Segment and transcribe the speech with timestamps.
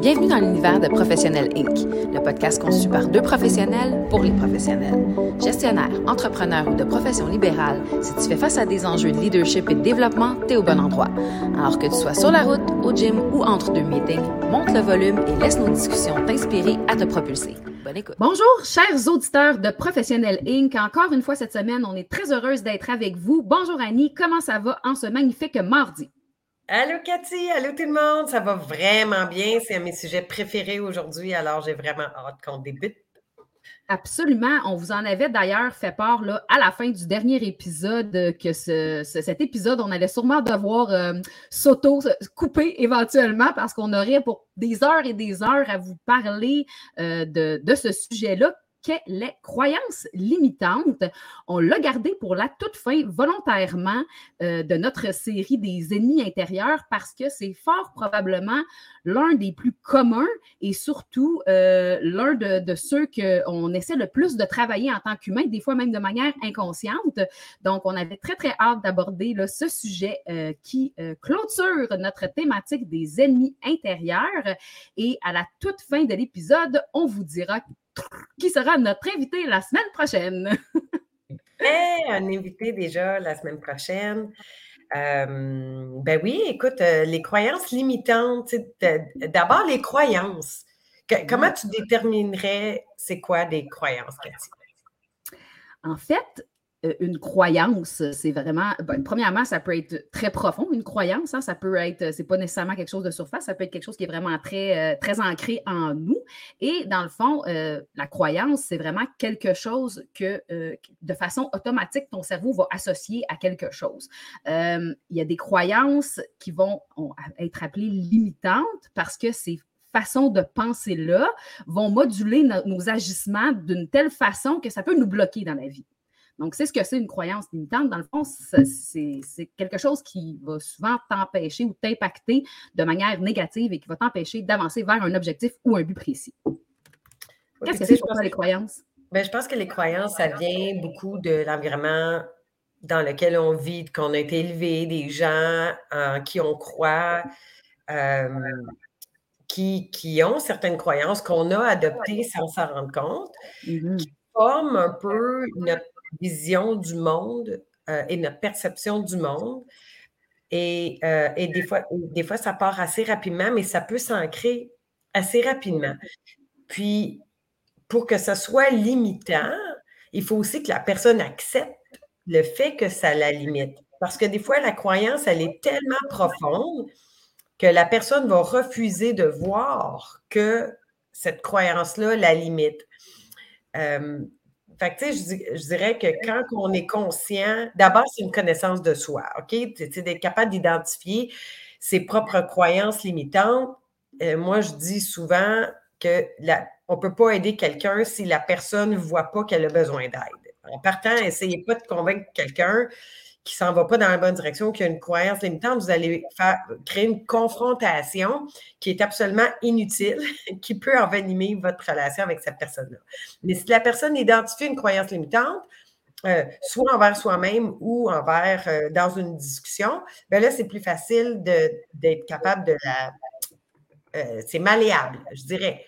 [0.00, 1.76] Bienvenue dans l'univers de Professionnel Inc.,
[2.14, 5.04] le podcast conçu par deux professionnels pour les professionnels.
[5.42, 9.68] Gestionnaire, entrepreneur ou de profession libérale, si tu fais face à des enjeux de leadership
[9.70, 11.08] et de développement, t'es au bon endroit.
[11.58, 14.80] Alors que tu sois sur la route, au gym ou entre deux meetings, monte le
[14.80, 17.56] volume et laisse nos discussions t'inspirer à te propulser.
[17.84, 18.16] Bonne écoute.
[18.20, 20.76] Bonjour, chers auditeurs de Professionnel Inc.
[20.76, 23.42] Encore une fois cette semaine, on est très heureuse d'être avec vous.
[23.42, 26.10] Bonjour Annie, comment ça va en ce magnifique mardi?
[26.68, 29.60] Allô Cathy, allô tout le monde, ça va vraiment bien.
[29.60, 32.96] C'est un de mes sujets préférés aujourd'hui, alors j'ai vraiment hâte qu'on débute.
[33.86, 34.58] Absolument.
[34.64, 38.52] On vous en avait d'ailleurs fait part là, à la fin du dernier épisode que
[38.52, 41.12] cet épisode, on allait sûrement devoir euh,
[41.50, 46.66] s'auto-couper éventuellement parce qu'on aurait pour des heures et des heures à vous parler
[46.98, 48.56] euh, de ce sujet-là
[49.06, 51.04] les croyances limitantes.
[51.46, 54.02] On l'a gardé pour la toute fin volontairement
[54.42, 58.62] euh, de notre série des ennemis intérieurs parce que c'est fort probablement
[59.04, 60.26] l'un des plus communs
[60.60, 65.46] et surtout euh, l'un de, ceux qu'on essaie le plus de travailler en tant qu'humain,
[65.46, 67.20] des fois même de manière inconsciente.
[67.62, 73.20] Donc, on avait très, très hâte d'aborder ce sujet euh, qui clôture notre thématique des
[73.20, 74.56] ennemis intérieurs.
[74.96, 77.60] Et à la toute fin de l'épisode, on vous dira
[78.40, 80.58] qui sera notre invité la semaine prochaine.
[82.08, 84.32] un invité déjà la semaine prochaine.
[84.94, 88.54] Euh, ben oui, écoute, euh, les croyances limitantes,
[89.16, 90.64] d'abord les croyances.
[91.28, 94.48] comment tu déterminerais c'est quoi des croyances, Cathy?
[95.82, 96.46] En fait,
[97.00, 101.54] une croyance, c'est vraiment, ben, premièrement, ça peut être très profond, une croyance, hein, ça
[101.54, 104.04] peut être, c'est pas nécessairement quelque chose de surface, ça peut être quelque chose qui
[104.04, 106.18] est vraiment très, euh, très ancré en nous.
[106.60, 112.08] Et dans le fond, euh, la croyance, c'est vraiment quelque chose que, de façon automatique,
[112.10, 114.08] ton cerveau va associer à quelque chose.
[114.46, 116.80] il y a des croyances qui vont
[117.38, 119.58] être appelées limitantes parce que ces
[119.92, 121.28] façons de penser-là
[121.66, 125.86] vont moduler nos agissements d'une telle façon que ça peut nous bloquer dans la vie.
[126.38, 127.88] Donc, c'est ce que c'est une croyance limitante.
[127.88, 133.72] Dans le fond, c'est quelque chose qui va souvent t'empêcher ou t'impacter de manière négative
[133.72, 136.34] et qui va t'empêcher d'avancer vers un objectif ou un but précis.
[137.64, 138.82] Qu'est-ce que c'est pour toi les croyances?
[139.12, 142.22] Bien, je pense que les croyances, ça vient beaucoup de l'environnement
[142.82, 147.22] dans lequel on vit, qu'on a été élevé, des gens en qui on croit,
[147.90, 148.28] euh,
[149.48, 153.32] qui, qui, ont certaines croyances qu'on a adoptées sans s'en rendre compte,
[153.64, 153.96] mm-hmm.
[153.96, 155.84] qui forment un peu notre
[156.20, 159.64] vision du monde euh, et notre perception du monde.
[160.50, 164.70] Et, euh, et, des, fois, ça part assez rapidement, mais ça peut s'ancrer
[165.12, 165.94] assez rapidement.
[166.68, 167.20] Puis,
[167.88, 169.52] pour que ça soit limitant,
[170.12, 171.72] il faut aussi que la personne accepte
[172.26, 173.78] le fait que ça la limite.
[174.00, 176.86] Parce que des fois, la croyance, elle est tellement profonde
[177.58, 180.76] que la personne va refuser de voir que
[181.12, 182.86] cette croyance-là la limite.
[183.76, 184.20] Euh,
[184.78, 188.82] fait que, tu sais, je, dirais que quand on est conscient, d'abord, c'est une connaissance
[188.82, 189.54] de soi, OK?
[189.78, 191.32] D'être capable d'identifier
[191.80, 193.76] ses propres croyances limitantes.
[194.22, 195.66] Euh, moi, je dis souvent
[195.98, 199.64] que la, on ne peut pas aider quelqu'un si la personne ne voit pas qu'elle
[199.64, 200.54] a besoin d'aide.
[200.70, 202.88] En partant, essayez pas de convaincre quelqu'un
[203.46, 205.90] qui ne s'en va pas dans la bonne direction, qui a une croyance limitante, vous
[205.90, 206.24] allez
[206.84, 208.48] créer une confrontation
[208.80, 210.18] qui est absolument inutile,
[210.60, 212.98] qui peut envenimer votre relation avec cette personne-là.
[213.44, 215.62] Mais si la personne identifie une croyance limitante,
[216.24, 221.42] euh, soit envers soi-même ou envers euh, dans une discussion, bien là, c'est plus facile
[221.94, 223.12] d'être capable de la.
[224.16, 225.84] Euh, c'est malléable, je dirais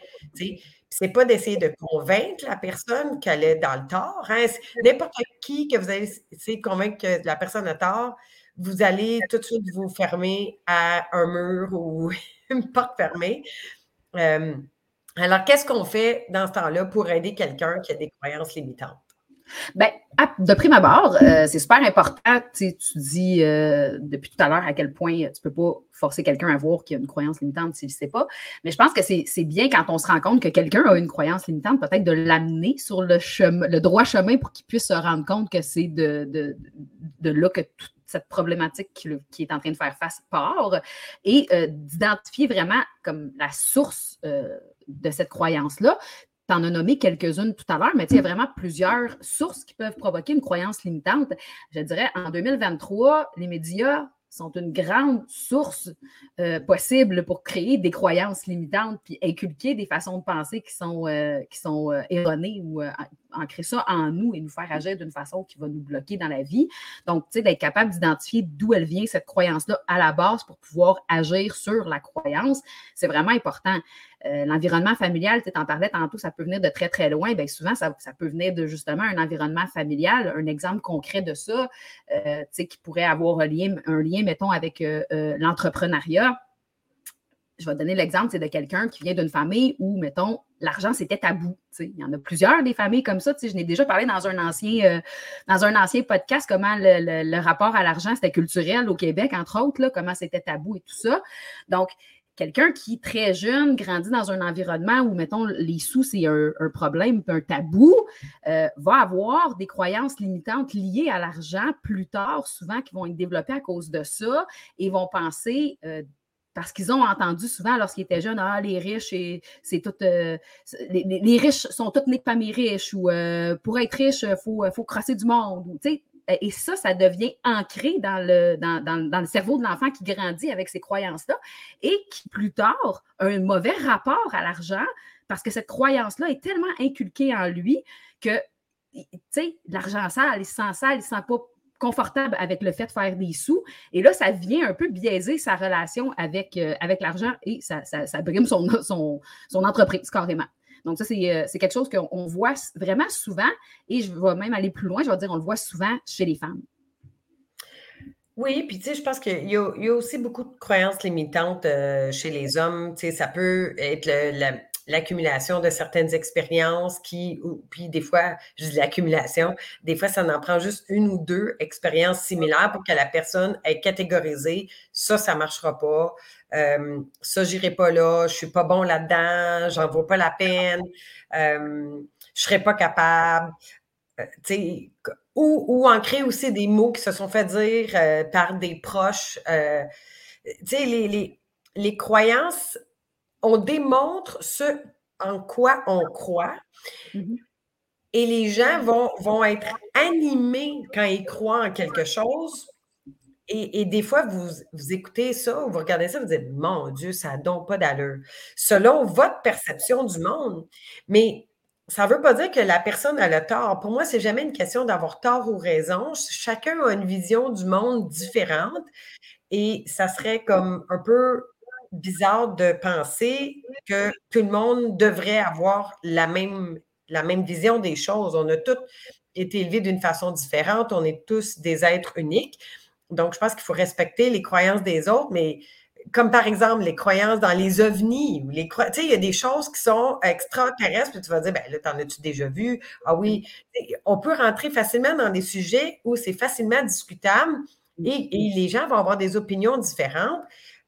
[0.98, 4.26] c'est pas d'essayer de convaincre la personne qu'elle est dans le tort.
[4.28, 4.46] Hein.
[4.84, 8.16] N'importe qui que vous allez essayer de convaincre que la personne a tort,
[8.56, 12.10] vous allez tout de suite vous fermer à un mur ou
[12.50, 13.44] une porte fermée.
[14.16, 14.56] Euh,
[15.16, 18.98] alors, qu'est-ce qu'on fait dans ce temps-là pour aider quelqu'un qui a des croyances limitantes?
[19.74, 19.88] Bien,
[20.38, 22.40] de prime abord, euh, c'est super important.
[22.54, 26.22] Tu, dis euh, depuis tout à l'heure à quel point tu ne peux pas forcer
[26.22, 28.26] quelqu'un à voir qu'il a une croyance limitante s'il ne sait pas.
[28.64, 31.08] Mais je pense que c'est bien quand on se rend compte que quelqu'un a une
[31.08, 35.50] croyance limitante, peut-être de l'amener sur le, droit chemin pour qu'il puisse se rendre compte
[35.50, 39.94] que c'est de, de, là que toute cette problématique qui, est en train de faire
[39.98, 40.80] face part
[41.24, 44.18] et euh, d'identifier vraiment comme la source
[44.88, 45.98] de cette croyance-là,
[46.48, 49.64] tu en as nommé quelques-unes tout à l'heure, mais il y a vraiment plusieurs sources
[49.64, 51.32] qui peuvent provoquer une croyance limitante.
[51.72, 55.90] Je dirais, en 2023, les médias sont une grande source
[56.38, 61.06] euh, possible pour créer des croyances limitantes puis inculquer des façons de penser qui sont,
[61.06, 62.82] euh, qui sont euh, erronées ou
[63.32, 66.28] ancrer ça en nous et nous faire agir d'une façon qui va nous bloquer dans
[66.28, 66.68] la vie.
[67.06, 70.56] Donc, tu sais, d'être capable d'identifier d'où elle vient, cette croyance-là, à la base pour
[70.58, 72.60] pouvoir agir sur la croyance,
[72.94, 73.78] c'est vraiment important.
[74.24, 77.34] L'environnement familial, tu en parlais tantôt, ça peut venir de très, très loin.
[77.34, 80.34] Bien, souvent, ça, peut venir de justement un environnement familial.
[80.36, 81.70] Un exemple concret de ça,
[82.10, 82.18] tu
[82.50, 85.02] sais, qui pourrait avoir un lien, un lien mettons, avec euh,
[85.38, 86.38] l'entrepreneuriat
[87.58, 91.16] je vais donner l'exemple, c'est de quelqu'un qui vient d'une famille où, mettons, l'argent, c'était
[91.16, 91.56] tabou.
[91.80, 93.34] Il y en a plusieurs des familles comme ça.
[93.40, 95.00] Je n'ai déjà parlé dans un ancien, euh,
[95.48, 99.80] dans un ancien podcast comment le, rapport à l'argent, c'était culturel au Québec, entre autres,
[99.80, 101.20] là, comment c'était tabou et tout ça.
[101.68, 101.88] Donc,
[102.38, 107.24] quelqu'un qui, très jeune, grandit dans un environnement où, mettons, les sous, c'est un, problème,
[107.26, 107.96] un tabou,
[108.46, 113.16] euh, va avoir des croyances limitantes liées à l'argent plus tard, souvent, qui vont être
[113.16, 114.46] développées à cause de ça
[114.78, 116.02] et vont penser euh,
[116.54, 119.14] parce qu'ils ont entendu souvent lorsqu'ils étaient jeunes, ah, les riches,
[119.62, 119.92] c'est tout.
[120.02, 120.38] Euh,
[120.90, 123.08] les, riches sont toutes nés de familles riches ou
[123.62, 125.78] pour être riche, il faut, faut crosser du monde.
[126.28, 131.38] Et ça, ça devient ancré dans le, cerveau de l'enfant qui grandit avec ces croyances-là
[131.82, 134.84] et qui, plus tard, a un mauvais rapport à l'argent
[135.26, 137.82] parce que cette croyance-là est tellement inculquée en lui
[138.20, 138.40] que,
[138.94, 141.38] tu sais, l'argent sale, il se sent sale, il ne se sent pas
[141.78, 143.62] confortable avec le fait de faire des sous.
[143.92, 147.82] Et là, ça vient un peu biaiser sa relation avec, euh, l'argent et ça,
[148.22, 149.20] brime son,
[149.54, 150.46] entreprise carrément.
[150.88, 153.50] Donc, ça, euh, c'est quelque chose qu'on voit vraiment souvent
[153.88, 156.24] et je vais même aller plus loin, je vais dire, on le voit souvent chez
[156.24, 156.62] les femmes.
[158.36, 162.12] Oui, puis tu sais, je pense qu'il y, a aussi beaucoup de croyances limitantes euh,
[162.12, 162.94] chez les hommes.
[162.94, 164.58] Tu sais, ça peut être le,
[164.88, 169.54] l'accumulation de certaines expériences qui, ou, puis des fois, je dis l'accumulation,
[169.84, 173.60] des fois, ça en prend juste une ou deux expériences similaires pour que la personne
[173.64, 176.14] ait catégorisé ça, ça ne marchera pas,
[176.54, 180.82] euh, ça, j'irai pas là, je suis pas bon là-dedans, j'en vaut pas la peine,
[181.34, 182.00] euh,
[182.34, 183.52] je serais pas capable.
[184.20, 184.26] Euh,
[185.34, 189.38] ou, ou ancrer aussi des mots qui se sont fait dire euh, par des proches.
[189.48, 189.84] Euh,
[190.72, 191.40] les, les,
[191.76, 192.78] les croyances
[193.42, 194.64] on démontre ce
[195.20, 196.56] en quoi on croit.
[197.14, 197.36] Mmh
[198.12, 202.66] et les gens vont, vont être animés quand ils croient en quelque chose.
[203.50, 207.12] Et, des fois, vous, vous, écoutez ça ou vous regardez ça, vous dites Mon Dieu,
[207.12, 208.18] ça n'a donc pas d'allure.
[208.56, 210.68] Selon votre perception du monde.
[211.08, 211.48] Mais
[211.86, 213.80] ça ne veut pas dire que la personne a le tort.
[213.80, 216.12] Pour moi, c'est jamais une question d'avoir tort ou raison.
[216.14, 218.84] Chacun a une vision du monde différente.
[219.50, 221.42] Et ça serait comme un peu
[221.92, 227.96] bizarre de penser que tout le monde devrait avoir la même, la même vision des
[227.96, 228.34] choses.
[228.34, 228.78] On a tous
[229.34, 230.92] été élevés d'une façon différente.
[230.92, 232.58] On est tous des êtres uniques.
[233.10, 235.60] Donc, je pense qu'il faut respecter les croyances des autres, mais
[236.12, 239.32] comme par exemple les croyances dans les ovnis, les tu sais, il y a des
[239.32, 242.80] choses qui sont extraterrestres, puis tu vas dire, ben là, t'en as-tu déjà vu?
[243.04, 243.46] Ah oui,
[244.04, 247.52] on peut rentrer facilement dans des sujets où c'est facilement discutable
[248.04, 250.42] et, et, les gens vont avoir des opinions différentes.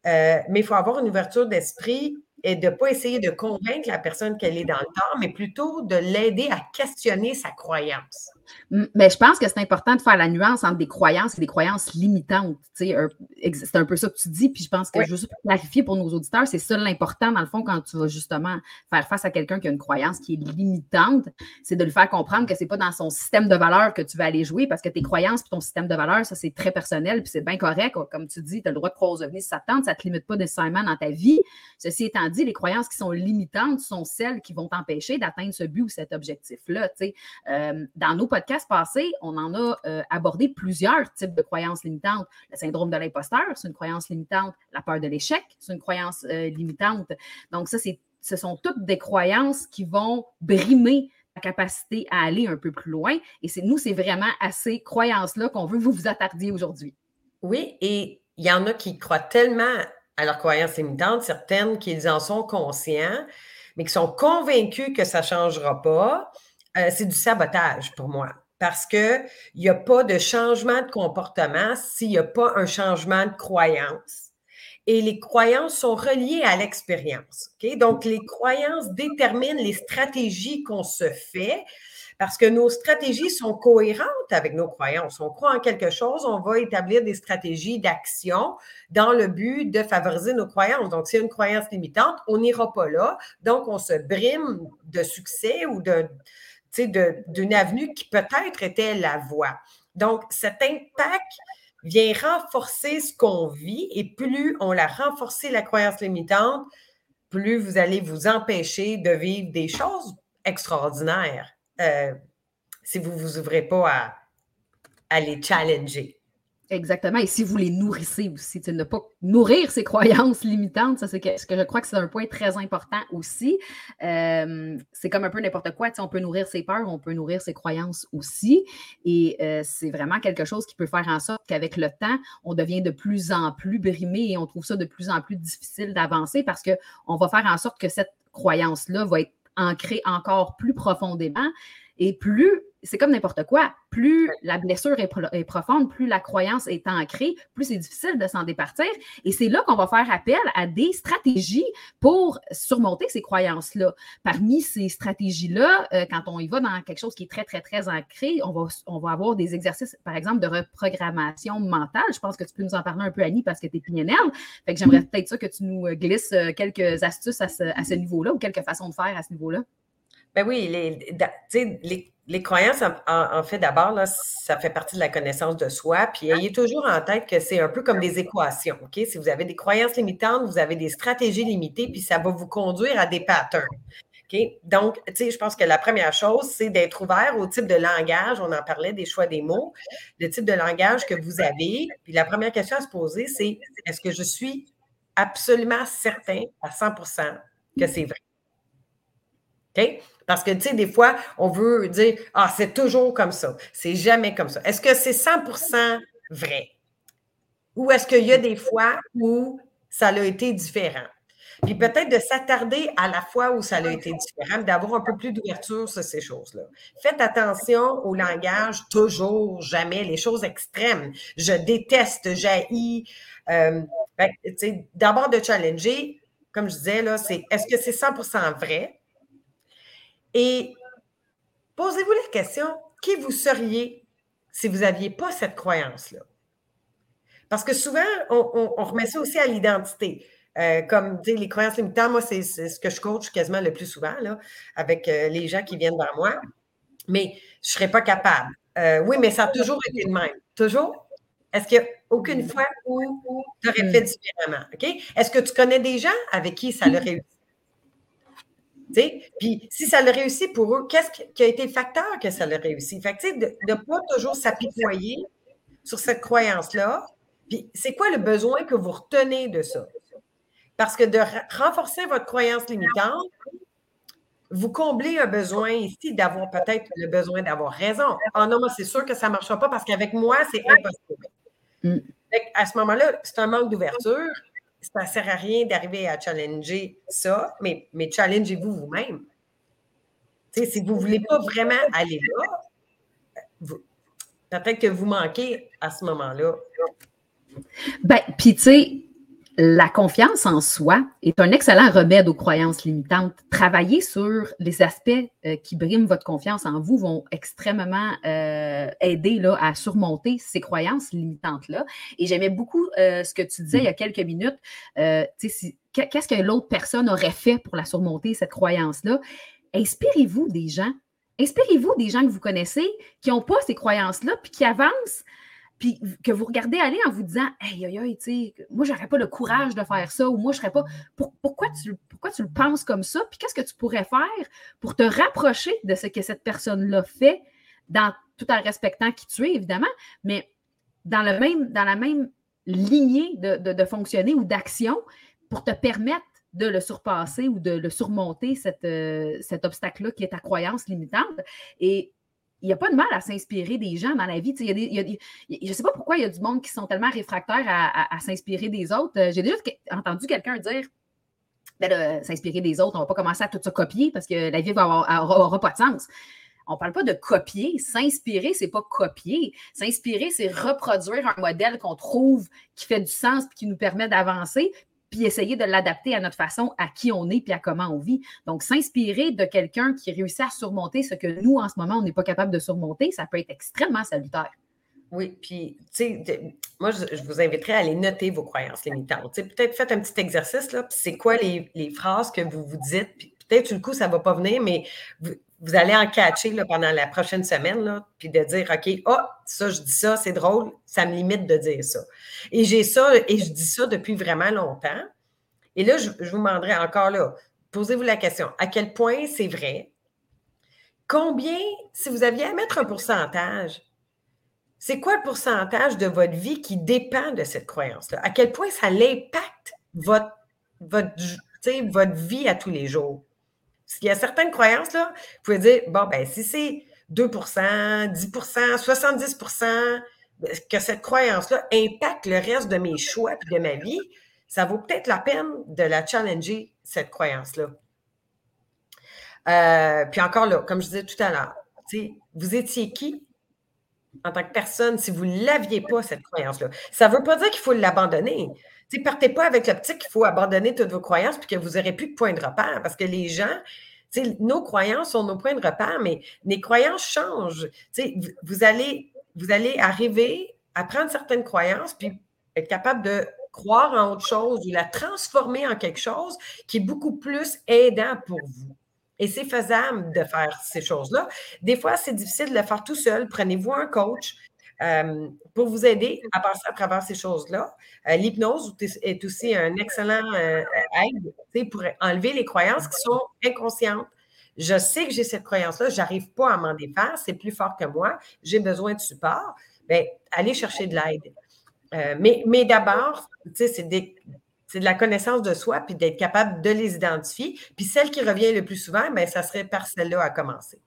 [0.07, 3.87] Euh, mais il faut avoir une ouverture d'esprit et de ne pas essayer de convaincre
[3.87, 8.31] la personne qu'elle est dans le temps, mais plutôt de l'aider à questionner sa croyance.
[8.71, 11.47] Mais je pense que c'est important de faire la nuance entre des croyances et des
[11.47, 12.57] croyances limitantes.
[12.73, 15.97] C'est un peu ça que tu dis, puis je pense que juste pour clarifier pour
[15.97, 18.59] nos auditeurs, c'est ça l'important, dans le fond, quand tu vas justement
[18.89, 21.29] faire face à quelqu'un qui a une croyance qui est limitante,
[21.65, 24.03] c'est de lui faire comprendre que ce n'est pas dans son système de valeurs que
[24.03, 26.55] tu vas aller jouer, parce que tes croyances et ton système de valeurs, ça, c'est
[26.55, 27.97] très personnel, puis c'est bien correct.
[28.13, 29.93] Comme tu dis, tu as le droit de croire aux ovnis si ça tente, ça
[29.93, 31.41] ne te limite pas nécessairement dans ta vie.
[31.79, 35.65] Ceci étant dit, les croyances qui sont limitantes sont celles qui vont t'empêcher d'atteindre ce
[35.65, 36.89] but ou cet objectif-là.
[37.49, 38.29] Euh, dans nos
[38.61, 42.27] podcast passé, on en a euh, abordé plusieurs types de croyances limitantes.
[42.51, 44.55] Le syndrome de l'imposteur, c'est une croyance limitante.
[44.73, 47.13] La peur de l'échec, c'est une croyance euh, limitante.
[47.53, 52.47] Donc, ça, c'est, ce sont toutes des croyances qui vont brimer la capacité à aller
[52.47, 53.19] un peu plus loin.
[53.43, 56.95] Et c'est, nous, c'est vraiment à ces croyances-là qu'on veut vous vous attardiez aujourd'hui.
[57.43, 59.77] Oui, et il y en a qui croient tellement
[60.17, 63.27] à leurs croyances limitantes, certaines qu'ils en sont conscients,
[63.77, 66.33] mais qui sont convaincus que ça ne changera pas.
[66.77, 69.25] Euh, c'est du sabotage pour moi parce qu'il
[69.57, 74.29] n'y a pas de changement de comportement s'il n'y a pas un changement de croyance.
[74.87, 77.51] Et les croyances sont reliées à l'expérience.
[77.77, 81.65] Donc, les croyances déterminent les stratégies qu'on se fait
[82.19, 85.21] parce que nos stratégies sont cohérentes avec nos croyances.
[85.21, 88.57] On croit en quelque chose, on va établir des stratégies d'action
[88.91, 90.91] dans le but de favoriser nos croyances.
[90.91, 93.17] Donc, si une croyance limitante, on n'ira pas là.
[93.43, 96.09] Donc, on se brime de succès ou de,
[96.79, 99.59] d'une avenue qui peut-être était la voie.
[99.95, 101.33] Donc, cet impact
[101.83, 106.67] vient renforcer ce qu'on vit et plus on a renforcé la croyance limitante,
[107.31, 111.51] plus vous allez vous empêcher de vivre des choses extraordinaires.
[111.81, 112.15] Euh,
[112.83, 114.15] si vous ne vous ouvrez pas à,
[115.09, 116.20] à les challenger.
[116.71, 117.19] Exactement.
[117.19, 121.45] Et si vous les nourrissez aussi, ne pas nourrir ces croyances limitantes, ça, c'est ce
[121.45, 123.59] que je crois que c'est un point très important aussi.
[124.05, 125.89] Euh, c'est comme un peu n'importe quoi.
[125.99, 128.65] On peut nourrir ses peurs, on peut nourrir ses croyances aussi.
[129.05, 132.55] Et euh, c'est vraiment quelque chose qui peut faire en sorte qu'avec le temps, on
[132.55, 135.93] devient de plus en plus brimé et on trouve ça de plus en plus difficile
[135.93, 140.75] d'avancer parce qu'on va faire en sorte que cette croyance-là va être ancrée encore plus
[140.75, 141.51] profondément.
[142.01, 143.75] Et plus c'est comme n'importe quoi.
[143.91, 148.45] Plus la blessure est, profonde, plus la croyance est ancrée, plus c'est difficile de s'en
[148.45, 148.87] départir.
[149.25, 151.67] Et c'est là qu'on va faire appel à des stratégies
[152.01, 153.95] pour surmonter ces croyances-là.
[154.23, 157.61] Parmi ces stratégies-là, euh, quand on y va dans quelque chose qui est très, très,
[157.61, 162.03] très ancré, on va, on va avoir des exercices, par exemple, de reprogrammation mentale.
[162.15, 163.81] Je pense que tu peux nous en parler un peu, Annie, parce que tu es
[163.81, 164.17] PNL.
[164.65, 167.85] Fait que j'aimerais peut-être ça que tu nous glisses euh, quelques astuces à ce, à
[167.85, 169.65] ce niveau-là ou quelques façons de faire à ce niveau-là.
[170.35, 171.17] Ben oui, les,
[171.83, 176.09] les, les croyances, en, fait, d'abord, ça fait partie de la connaissance de soi.
[176.15, 178.79] Puis ayez toujours en tête que c'est un peu comme des équations.
[178.83, 179.05] OK?
[179.07, 182.47] Si vous avez des croyances limitantes, vous avez des stratégies limitées, puis ça va vous
[182.47, 183.67] conduire à des patterns.
[184.63, 187.75] Donc, tu sais, je pense que la première chose, c'est d'être ouvert au type de
[187.75, 188.39] langage.
[188.41, 189.73] On en parlait des choix des mots,
[190.19, 191.89] le type de langage que vous avez.
[192.05, 194.67] Puis la première question à se poser, c'est est-ce que je suis
[195.17, 197.39] absolument certain à 100%
[197.79, 198.19] que c'est vrai?
[200.27, 203.57] Parce que, tu sais, des fois, on veut dire Ah, c'est toujours comme ça.
[203.73, 204.61] C'est jamais comme ça.
[204.65, 205.99] Est-ce que c'est 100%
[206.31, 206.71] vrai?
[207.77, 211.07] Ou est-ce qu'il y a des fois où ça a été différent?
[211.63, 215.17] Puis peut-être de s'attarder à la fois où ça a été différent, d'avoir un peu
[215.17, 216.63] plus d'ouverture sur ces choses-là.
[217.03, 221.13] Faites attention au langage toujours, jamais, les choses extrêmes.
[221.37, 223.05] Je déteste, j'haïs.
[223.51, 223.83] Euh,
[224.95, 226.21] D'abord de challenger,
[226.53, 229.00] comme je disais, là, c'est est-ce que c'est 100% vrai?
[230.35, 230.75] Et
[231.77, 232.67] posez-vous la question,
[233.03, 234.07] qui vous seriez
[234.53, 236.21] si vous n'aviez pas cette croyance-là?
[237.49, 240.25] Parce que souvent, on, remet ça aussi à l'identité.
[240.59, 244.15] Euh, comme les croyances limitantes, moi, c'est ce que je coach quasiment le plus souvent
[244.21, 244.39] là,
[244.77, 246.41] avec euh, les gens qui viennent vers moi.
[247.09, 248.51] Mais je ne serais pas capable.
[248.79, 250.31] Euh, oui, mais ça a toujours été le même.
[250.55, 251.07] Toujours?
[251.53, 253.01] Est-ce qu'il n'y a aucune fois où
[253.61, 254.65] tu aurais fait différemment?
[255.17, 257.27] Est-ce que tu connais des gens avec qui ça leur réussi?
[258.93, 262.47] Puis si ça le réussit pour eux, qu'est-ce qui a été le facteur que ça
[262.47, 263.03] le réussit?
[263.03, 265.25] Fait que, de ne pas toujours s'apitoyer
[265.85, 267.07] sur cette croyance-là.
[267.49, 269.87] Puis c'est quoi le besoin que vous retenez de ça?
[270.77, 271.19] Parce que de
[271.57, 273.27] renforcer votre croyance limitante,
[274.51, 278.17] vous comblez un besoin ici d'avoir peut-être le besoin d'avoir raison.
[278.35, 281.27] Ah non, moi, c'est sûr que ça ne marchera pas parce qu'avec moi, c'est impossible.
[281.85, 281.99] Mm.
[282.55, 284.29] À ce moment-là, c'est un manque d'ouverture
[284.81, 289.25] ça ne sert à rien d'arriver à challenger ça, mais, mais challengez-vous vous-même.
[290.53, 293.77] Si vous ne voulez pas vraiment aller là,
[294.51, 296.55] peut-être que vous manquez à ce moment-là.
[298.03, 299.03] Ben, puis tu sais,
[299.63, 303.35] la confiance en soi est un excellent remède aux croyances limitantes.
[303.51, 305.11] Travailler sur les aspects
[305.45, 310.63] euh, qui briment votre confiance en vous vont extrêmement euh, aider là, à surmonter ces
[310.63, 311.85] croyances limitantes-là.
[312.19, 314.57] Et j'aimais beaucoup euh, ce que tu disais il y a quelques minutes.
[314.97, 319.21] Qu'est-ce que l'autre personne aurait fait pour la surmonter, cette croyance-là?
[319.75, 320.93] Inspirez-vous des gens.
[321.39, 322.89] Inspirez-vous des gens que vous connaissez
[323.21, 325.23] qui n'ont pas ces croyances-là, puis qui avancent
[325.81, 329.09] puis que vous regardez aller en vous disant Hey, aïe, aïe, tu sais, moi, j'aurais
[329.09, 330.85] pas le courage de faire ça, ou moi, je serais pas.
[331.43, 333.23] pourquoi, tu, pourquoi tu le penses comme ça?
[333.31, 334.47] Puis qu'est-ce que tu pourrais faire
[334.79, 337.41] pour te rapprocher de ce que cette personne-là fait,
[337.89, 339.87] dans, tout en respectant qui tu es, évidemment,
[340.23, 340.53] mais
[341.07, 342.31] dans, le même, dans la même
[342.67, 345.01] lignée de, fonctionner ou d'action
[345.49, 350.25] pour te permettre de le surpasser ou de le surmonter, cette, euh, cet obstacle-là qui
[350.25, 351.41] est ta croyance limitante?
[351.79, 352.13] Et
[352.63, 354.55] il n'y a pas de mal à s'inspirer des gens dans la vie.
[354.59, 358.19] je ne sais pas pourquoi il y a du monde qui sont tellement réfractaires à,
[358.21, 359.19] s'inspirer des autres.
[359.19, 359.57] Euh, j'ai déjà
[359.91, 360.85] entendu quelqu'un dire
[361.79, 364.51] ben s'inspirer des autres, on ne va pas commencer à tout ça copier parce que
[364.51, 366.09] la vie n'aura pas de sens.
[366.67, 367.79] On ne parle pas de copier.
[367.79, 369.55] S'inspirer, ce n'est pas copier.
[369.73, 374.09] S'inspirer, c'est reproduire un modèle qu'on trouve qui fait du sens et qui nous permet
[374.09, 374.71] d'avancer,
[375.11, 377.99] puis essayer de l'adapter à notre façon, à qui on est, puis à comment on
[377.99, 378.23] vit.
[378.47, 382.03] Donc, s'inspirer de quelqu'un qui réussit à surmonter ce que nous, en ce moment, on
[382.03, 384.51] n'est pas capable de surmonter, ça peut être extrêmement salutaire.
[385.13, 389.35] Oui, puis, tu sais, moi, je, vous inviterais à aller noter vos croyances limitantes.
[389.35, 392.79] Peut-être faites un petit exercice, là, puis c'est quoi les, les, phrases que vous vous
[392.89, 394.85] dites, puis peut-être, du coup, ça ne va pas venir, mais
[395.21, 399.19] vous, vous allez en catcher pendant la prochaine semaine, là, puis de dire, OK, oh,
[399.45, 402.01] ça, je dis ça, c'est drôle, ça me limite de dire ça.
[402.51, 405.03] Et j'ai ça, et je dis ça depuis vraiment longtemps.
[405.77, 407.35] Et là, je, vous demanderai encore là,
[407.73, 409.91] posez-vous la question, à quel point c'est vrai?
[411.11, 411.59] combien,
[411.93, 413.83] si vous aviez à mettre un pourcentage,
[414.79, 418.21] c'est quoi le pourcentage de votre vie qui dépend de cette croyance-là?
[418.23, 420.31] À quel point ça impacte votre,
[420.81, 421.11] votre,
[421.89, 423.25] votre vie à tous les jours?
[423.91, 428.77] S'il y a certaines croyances, là, vous pouvez dire, bon, ben, si c'est 2% 10%
[428.79, 430.03] 70%
[430.71, 433.99] que cette croyance-là impacte le reste de mes choix et de ma vie,
[434.47, 437.67] ça vaut peut-être la peine de la challenger, cette croyance-là.
[439.49, 441.55] Euh, puis encore là, comme je disais tout à l'heure,
[442.35, 443.27] vous étiez qui
[444.25, 446.69] en tant que personne si vous ne l'aviez pas, cette croyance-là?
[446.93, 448.51] Ça ne veut pas dire qu'il faut l'abandonner.
[448.99, 452.09] Partez pas avec l'optique qu'il faut abandonner toutes vos croyances puis que vous n'aurez plus
[452.09, 453.57] de point de repère parce que les gens,
[454.41, 457.69] nos croyances sont nos points de repère, mais les croyances changent.
[458.43, 462.13] Vous allez, vous allez arriver à prendre certaines croyances puis
[462.57, 466.81] être capable de croire en autre chose ou la transformer en quelque chose qui est
[466.81, 468.75] beaucoup plus aidant pour vous.
[469.19, 471.29] Et c'est faisable de faire ces choses-là.
[471.61, 473.29] Des fois, c'est difficile de le faire tout seul.
[473.29, 474.35] Prenez-vous un coach
[474.83, 477.77] euh, pour vous aider à passer à travers ces choses-là.
[478.09, 480.63] Euh, l'hypnose est aussi un excellent euh,
[481.03, 484.07] aide pour enlever les croyances qui sont inconscientes.
[484.57, 487.77] Je sais que j'ai cette croyance-là, je n'arrive pas à m'en défaire, c'est plus fort
[487.79, 489.55] que moi, j'ai besoin de support.
[489.89, 492.19] Bien, allez chercher de l'aide.
[492.19, 497.59] mais mais d'abord, c'est de la connaissance de soi, puis d'être capable de les identifier.
[497.77, 500.81] Puis celle qui revient le plus souvent, bien, ça serait par celle-là à commencer.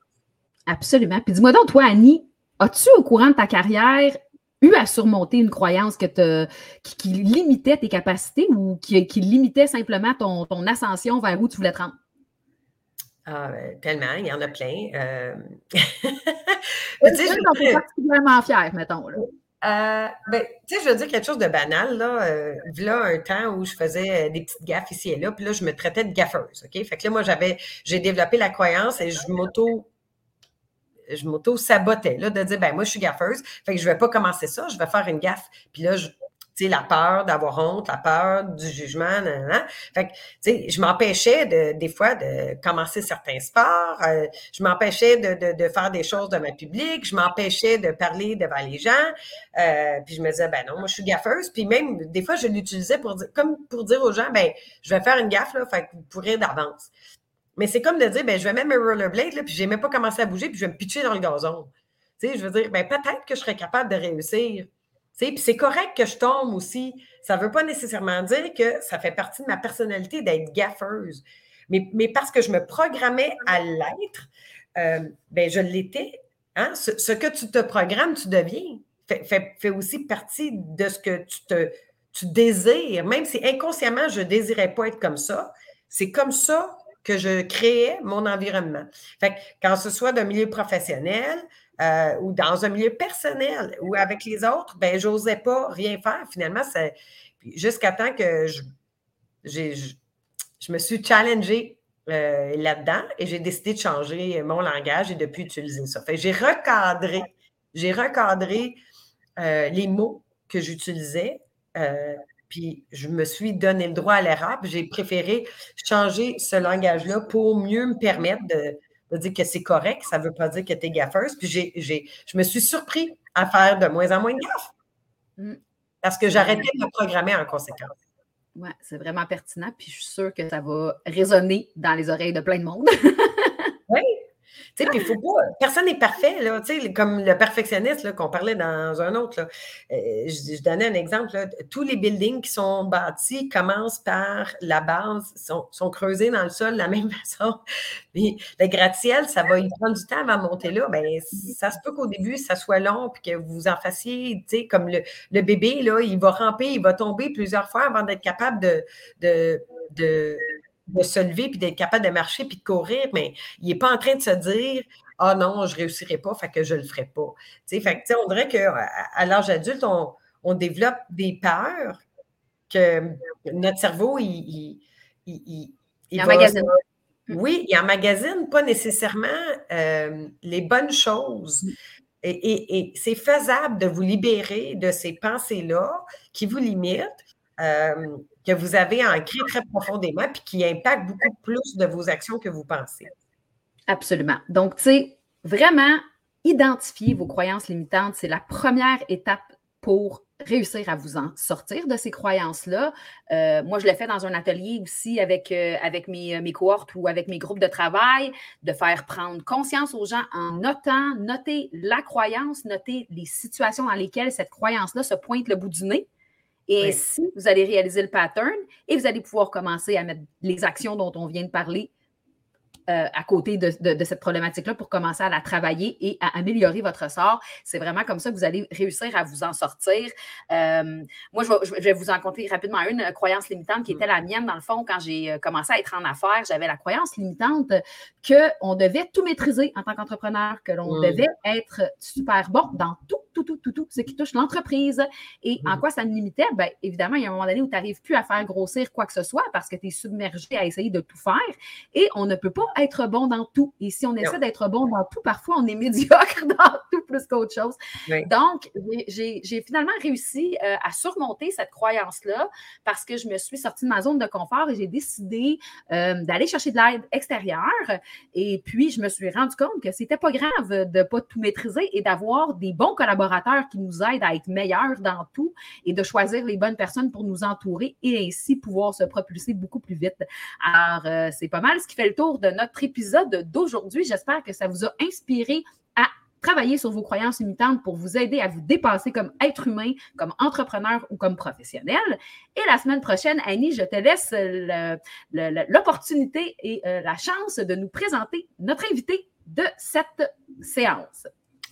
[0.65, 1.19] Absolument.
[1.21, 2.25] Puis dis-moi donc, toi, Annie,
[2.59, 4.15] as-tu au courant de ta carrière
[4.61, 6.47] eu à surmonter une croyance que
[6.83, 11.79] qui, limitait tes capacités ou qui, limitait simplement ton, ascension vers où tu voulais te
[11.79, 11.95] rendre?
[13.25, 14.89] Ah, ben, tellement, il y en a plein.
[14.95, 15.35] Euh...
[15.71, 19.07] tu sais, je suis particulièrement fière, mettons.
[19.07, 19.17] Là.
[19.65, 22.23] Euh, ben, tu sais, je veux dire quelque chose de banal, là.
[22.23, 25.53] Euh, là, un temps où je faisais des petites gaffes ici et là, puis là,
[25.53, 26.85] je me traitais de gaffeuse, OK?
[26.85, 29.89] Fait que là, moi, j'avais, j'ai développé la croyance et je m'auto,
[31.09, 34.09] je m'auto-sabotais, là, de dire, ben, moi, je suis gaffeuse, fait que je vais pas
[34.09, 35.49] commencer ça, je vais faire une gaffe.
[35.71, 35.95] Puis là,
[36.55, 41.47] tu sais, la peur d'avoir honte, la peur du jugement, nan, Fait que, je m'empêchais
[41.47, 46.03] de, des fois de commencer certains sports, euh, je m'empêchais de, de, de, faire des
[46.03, 48.91] choses de ma public, je m'empêchais de parler devant les gens,
[49.59, 52.35] euh, puis je me disais, ben non, moi, je suis gaffeuse, puis même, des fois,
[52.35, 54.51] je l'utilisais pour dire, comme pour dire aux gens, ben,
[54.83, 56.91] je vais faire une gaffe, là, fait que vous pourrez d'avance.
[57.57, 59.81] Mais c'est comme de dire, ben, je vais mettre mes rollerblades, là, puis j'ai même
[59.81, 61.67] pas commencé à bouger, puis je vais me pitcher dans le gazon.
[62.21, 64.65] Je veux dire, ben, peut-être que je serais capable de réussir.
[65.17, 66.93] Puis c'est correct que je tombe aussi.
[67.21, 71.23] Ça ne veut pas nécessairement dire que ça fait partie de ma personnalité d'être gaffeuse.
[71.69, 74.29] Mais, mais, parce que je me programmais à l'être,
[74.77, 76.19] euh, ben je l'étais.
[76.55, 76.73] Hein?
[76.75, 78.79] Ce, que tu te programmes, tu deviens.
[79.07, 81.69] Fait, fait, aussi partie de ce que tu te
[82.13, 83.05] tu désires.
[83.05, 85.53] Même si inconsciemment, je ne désirais pas être comme ça,
[85.89, 88.85] c'est comme ça que je créais mon environnement.
[89.19, 91.39] Fait quand ce soit d'un milieu professionnel,
[91.81, 96.23] euh, ou dans un milieu personnel ou avec les autres, ben j'osais pas rien faire.
[96.31, 96.61] Finalement,
[97.43, 98.61] jusqu'à temps que je,
[100.61, 105.25] je, me suis challengée euh, là-dedans et j'ai décidé de changer mon langage et de
[105.25, 106.03] plus utiliser ça.
[106.07, 107.23] J'ai recadré,
[107.73, 108.75] j'ai recadré
[109.39, 111.41] euh, les mots que j'utilisais.
[112.53, 114.59] Puis je me suis donné le droit à l'erreur.
[114.61, 118.77] J'ai préféré changer ce langage-là pour mieux me permettre de,
[119.11, 121.35] de dire que c'est correct, ça ne veut pas dire que tu es gaffeuse.
[121.35, 124.71] Puis j'ai, je me suis surpris à faire de moins en moins de gaffes.
[125.37, 125.53] Mm.
[125.99, 127.97] Parce que j'arrêtais de me programmer en conséquence.
[128.55, 129.71] Oui, c'est vraiment pertinent.
[129.75, 132.87] Puis je suis sûre que ça va résonner dans les oreilles de plein de monde.
[134.75, 135.41] puis faut pas.
[135.59, 136.61] Personne n'est parfait, là.
[136.95, 139.47] Comme le perfectionniste qu'on parlait dans un autre.
[139.91, 139.95] Euh,
[140.27, 141.37] je, donnais un exemple.
[141.69, 146.49] Tous les buildings qui sont bâtis commencent par la base, sont, sont creusés dans le
[146.49, 147.59] sol de la même façon.
[148.15, 150.87] Le gratte-ciel, ça va y prendre du temps avant de monter là.
[150.89, 151.03] Ben,
[151.55, 154.67] ça se peut qu'au début, ça soit long, puis que vous en fassiez, tu sais,
[154.67, 158.21] comme le, le, bébé, là, il va ramper, il va tomber plusieurs fois avant d'être
[158.21, 158.83] capable de,
[159.19, 160.37] de
[160.93, 163.91] de se lever puis d'être capable de marcher puis de courir, mais il n'est pas
[163.91, 164.83] en train de se dire
[165.17, 167.33] Ah non, je ne réussirai pas, fait que je ne le ferai pas.
[167.67, 168.73] fait que, on dirait qu'à
[169.15, 171.99] à, l'âge adulte, on, développe des peurs
[172.69, 173.01] que
[173.51, 174.79] notre cerveau, il,
[175.25, 175.73] il,
[176.09, 176.63] il, emmagasine.
[177.29, 179.27] Oui, il emmagasine pas nécessairement
[179.71, 181.65] euh, les bonnes choses.
[182.25, 185.91] Et, c'est faisable de vous libérer de ces pensées-là
[186.31, 187.22] qui vous limitent.
[187.59, 192.39] Euh, que vous avez ancré très profondément puis qui impacte beaucoup plus de vos actions
[192.39, 193.07] que vous pensez.
[193.87, 194.37] Absolument.
[194.49, 195.97] Donc, tu sais, vraiment,
[196.43, 201.95] identifier vos croyances limitantes, c'est la première étape pour réussir à vous en sortir de
[201.95, 202.93] ces croyances-là.
[203.31, 206.95] Euh, moi, je le fais dans un atelier aussi avec, euh, avec mes, mes, cohortes
[206.95, 208.31] ou avec mes groupes de travail,
[208.63, 213.93] de faire prendre conscience aux gens en notant, noter la croyance, noter les situations dans
[213.93, 216.07] lesquelles cette croyance-là se pointe le bout du nez.
[216.67, 218.53] Et ainsi, vous allez réaliser le pattern
[218.87, 221.91] et vous allez pouvoir commencer à mettre les actions dont on vient de parler
[222.89, 223.71] euh, à côté de,
[224.03, 227.39] cette problématique-là pour commencer à la travailler et à améliorer votre sort.
[227.63, 230.11] C'est vraiment comme ça que vous allez réussir à vous en sortir.
[230.51, 233.97] Euh, moi, je vais, vous en compter rapidement une croyance limitante qui mm.
[233.97, 236.43] était la mienne, dans le fond, quand j'ai euh, commencé à être en affaires.
[236.45, 237.71] J'avais la croyance limitante
[238.27, 241.01] qu'on devait tout maîtriser en tant qu'entrepreneur, que l'on mm.
[241.03, 245.01] devait être super bon dans tout, tout, tout, tout, tout ce qui touche l'entreprise.
[245.43, 245.79] Et en mm.
[245.79, 246.47] quoi ça me limitait?
[246.55, 248.91] Bien, évidemment, il y a un moment donné où tu n'arrives plus à faire grossir
[248.91, 251.33] quoi que ce soit parce que tu es submergé à essayer de tout faire
[251.93, 253.73] et on ne peut pas être bon dans tout.
[253.79, 257.25] Et si on essaie d'être bon dans tout, parfois on est médiocre dans tout plus
[257.27, 257.75] qu'autre chose.
[258.27, 258.71] Donc,
[259.07, 262.49] j'ai finalement réussi euh, à surmonter cette croyance-là
[262.83, 265.59] parce que je me suis sortie de ma zone de confort et j'ai décidé
[265.91, 267.61] euh, d'aller chercher de l'aide extérieure.
[268.33, 271.39] Et puis, je me suis rendu compte que c'était pas grave de ne pas tout
[271.39, 273.22] maîtriser et d'avoir des bons collaborateurs
[273.69, 275.53] qui nous aident à être meilleurs dans tout
[275.85, 279.79] et de choisir les bonnes personnes pour nous entourer et ainsi pouvoir se propulser beaucoup
[279.79, 280.23] plus vite.
[280.63, 284.03] Alors, euh, c'est pas mal ce qui fait le tour de notre épisode d'aujourd'hui.
[284.03, 285.63] J'espère que ça vous a inspiré
[285.95, 286.07] à
[286.41, 290.33] travailler sur vos croyances limitantes pour vous aider à vous dépasser comme être humain, comme
[290.39, 291.97] entrepreneur ou comme professionnel.
[292.55, 294.33] Et la semaine prochaine, Annie, je te laisse
[295.31, 300.31] l'opportunité et euh, la chance de nous présenter notre invité de cette
[300.61, 301.27] séance.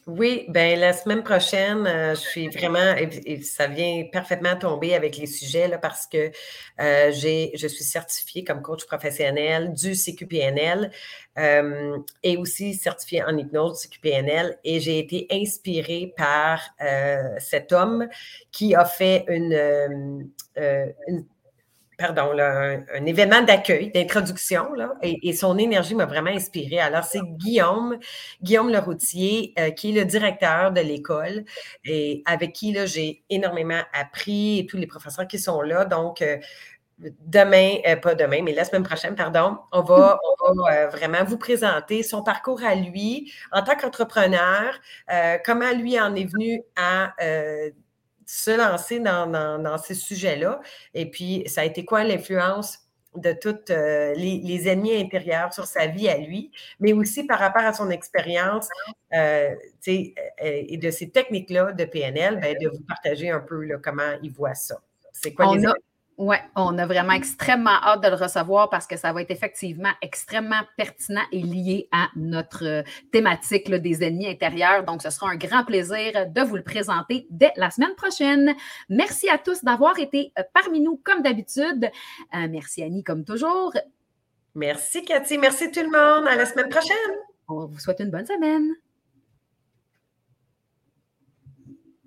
[0.08, 2.96] Oui, ben la semaine prochaine, euh, je suis vraiment,
[3.44, 6.32] ça vient parfaitement tomber avec les sujets parce que
[6.80, 10.90] euh, je suis certifiée comme coach professionnel du CQPNL
[11.38, 16.62] euh, et aussi certifiée en hypnose CQPNL et j'ai été inspirée par
[17.38, 18.08] cet homme
[18.52, 20.28] qui a fait une
[22.02, 24.70] pardon, un, événement d'accueil, d'introduction,
[25.04, 26.80] et, son énergie m'a vraiment inspirée.
[26.80, 27.98] Alors, c'est Guillaume,
[28.42, 31.46] Guillaume Leroutier, euh, qui est le directeur de l'école
[31.86, 35.86] et avec qui j'ai énormément appris et tous les professeurs qui sont là.
[35.86, 36.38] Donc, euh,
[37.00, 40.20] demain, euh, pas demain, mais la semaine prochaine, pardon, on va,
[40.92, 44.80] vraiment vous présenter son parcours à lui en tant qu'entrepreneur,
[45.46, 47.14] comment lui en est venu à
[48.32, 50.62] se lancer dans, ces sujets-là.
[50.94, 52.80] Et puis, ça a été quoi l'influence
[53.18, 57.64] de toutes euh, les, ennemis intérieurs sur sa vie à lui, mais aussi par rapport
[57.64, 58.70] à son expérience
[59.14, 59.54] euh,
[59.90, 60.14] euh,
[60.46, 64.56] et de ces techniques-là de PNL, ben, de vous partager un peu comment il voit
[64.56, 64.80] ça.
[65.12, 65.68] C'est quoi les
[66.22, 69.90] oui, on a vraiment extrêmement hâte de le recevoir parce que ça va être effectivement
[70.04, 74.84] extrêmement pertinent et lié à notre euh, thématique des ennemis intérieurs.
[74.84, 78.54] Donc, ce sera un grand plaisir de vous le présenter dès la semaine prochaine.
[78.88, 81.90] Merci à tous d'avoir été euh, parmi nous comme d'habitude.
[82.36, 83.74] Euh, merci Annie comme toujours.
[84.54, 86.28] Merci Cathy, merci tout le monde.
[86.28, 86.96] À la semaine prochaine.
[87.48, 88.76] On vous souhaite une bonne semaine.